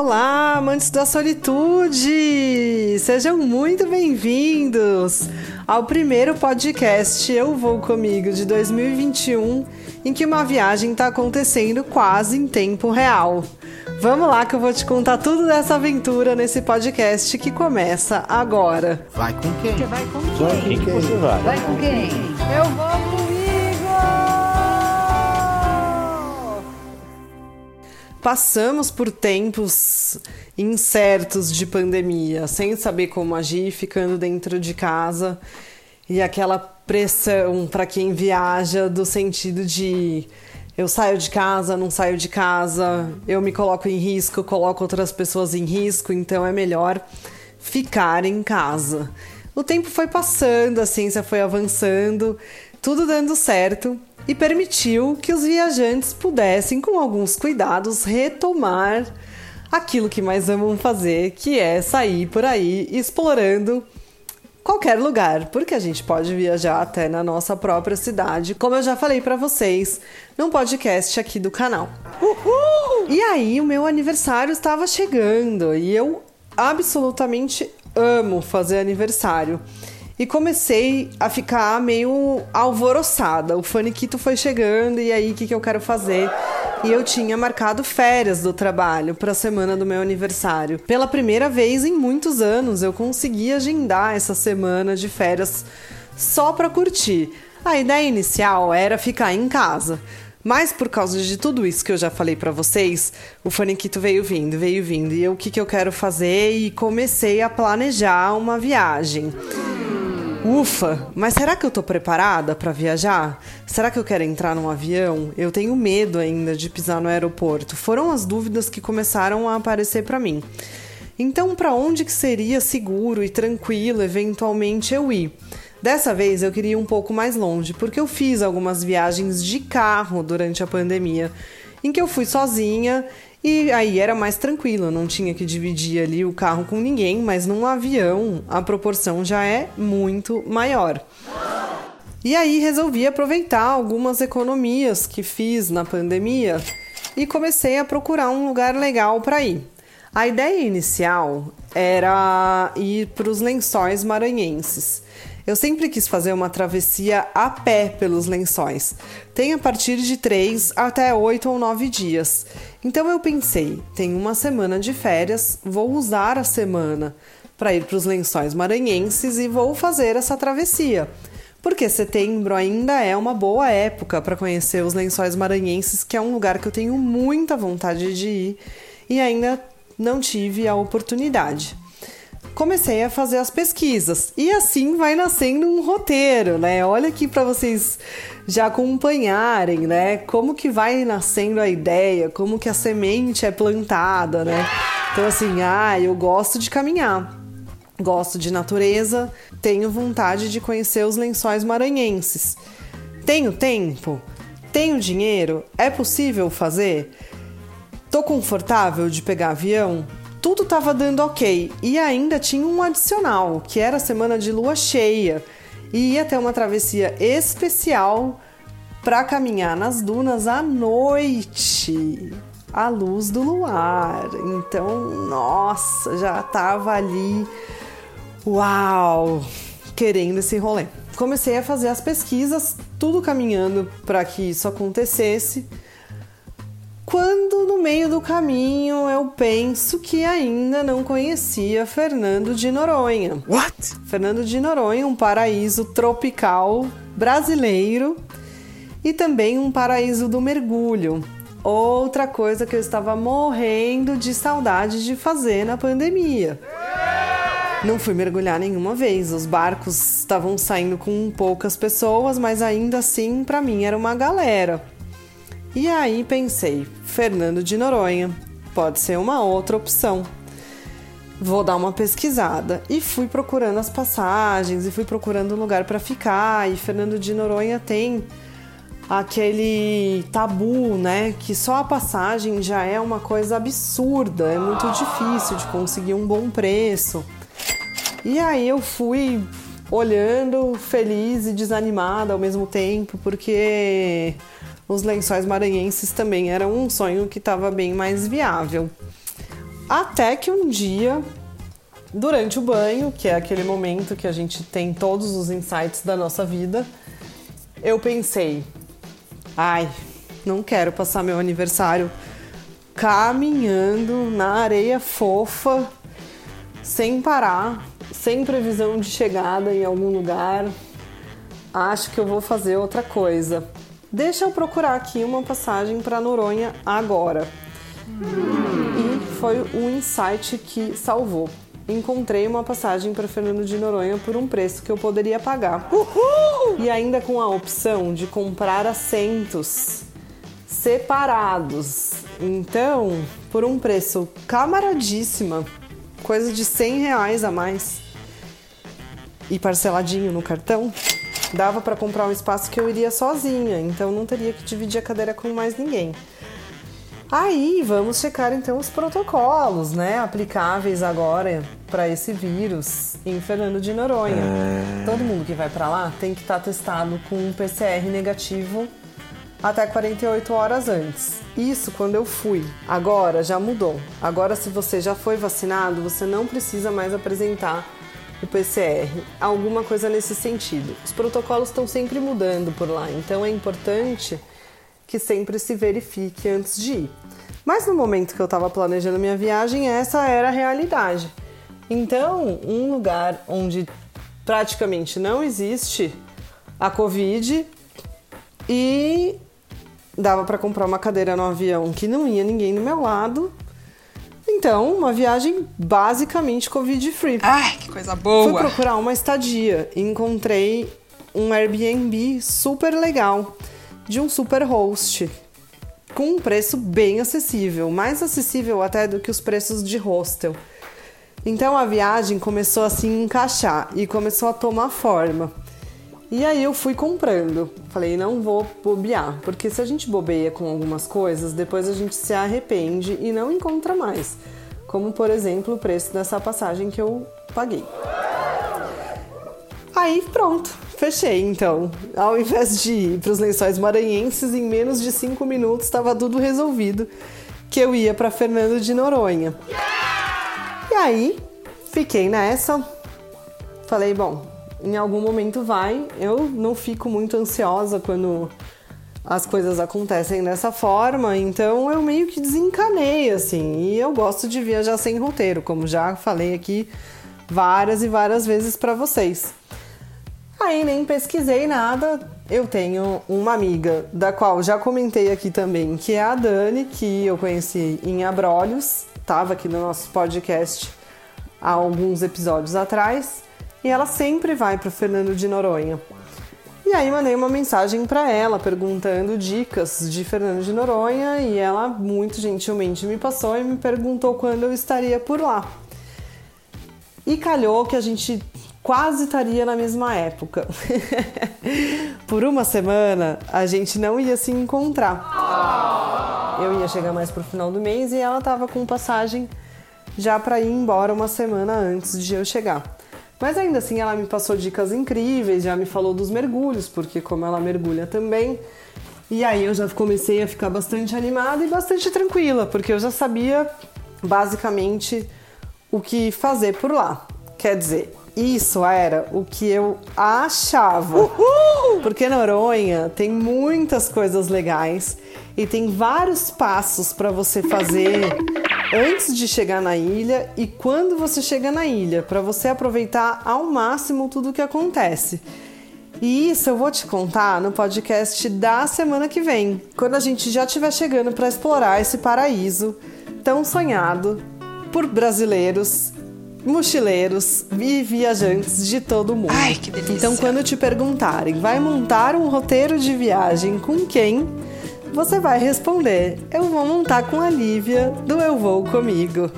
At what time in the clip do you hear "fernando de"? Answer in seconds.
241.86-242.70, 244.04-244.60, 267.04-267.76, 276.76-277.32, 333.28-333.76, 363.38-363.92, 448.30-448.94, 484.90-485.46, 490.24-490.72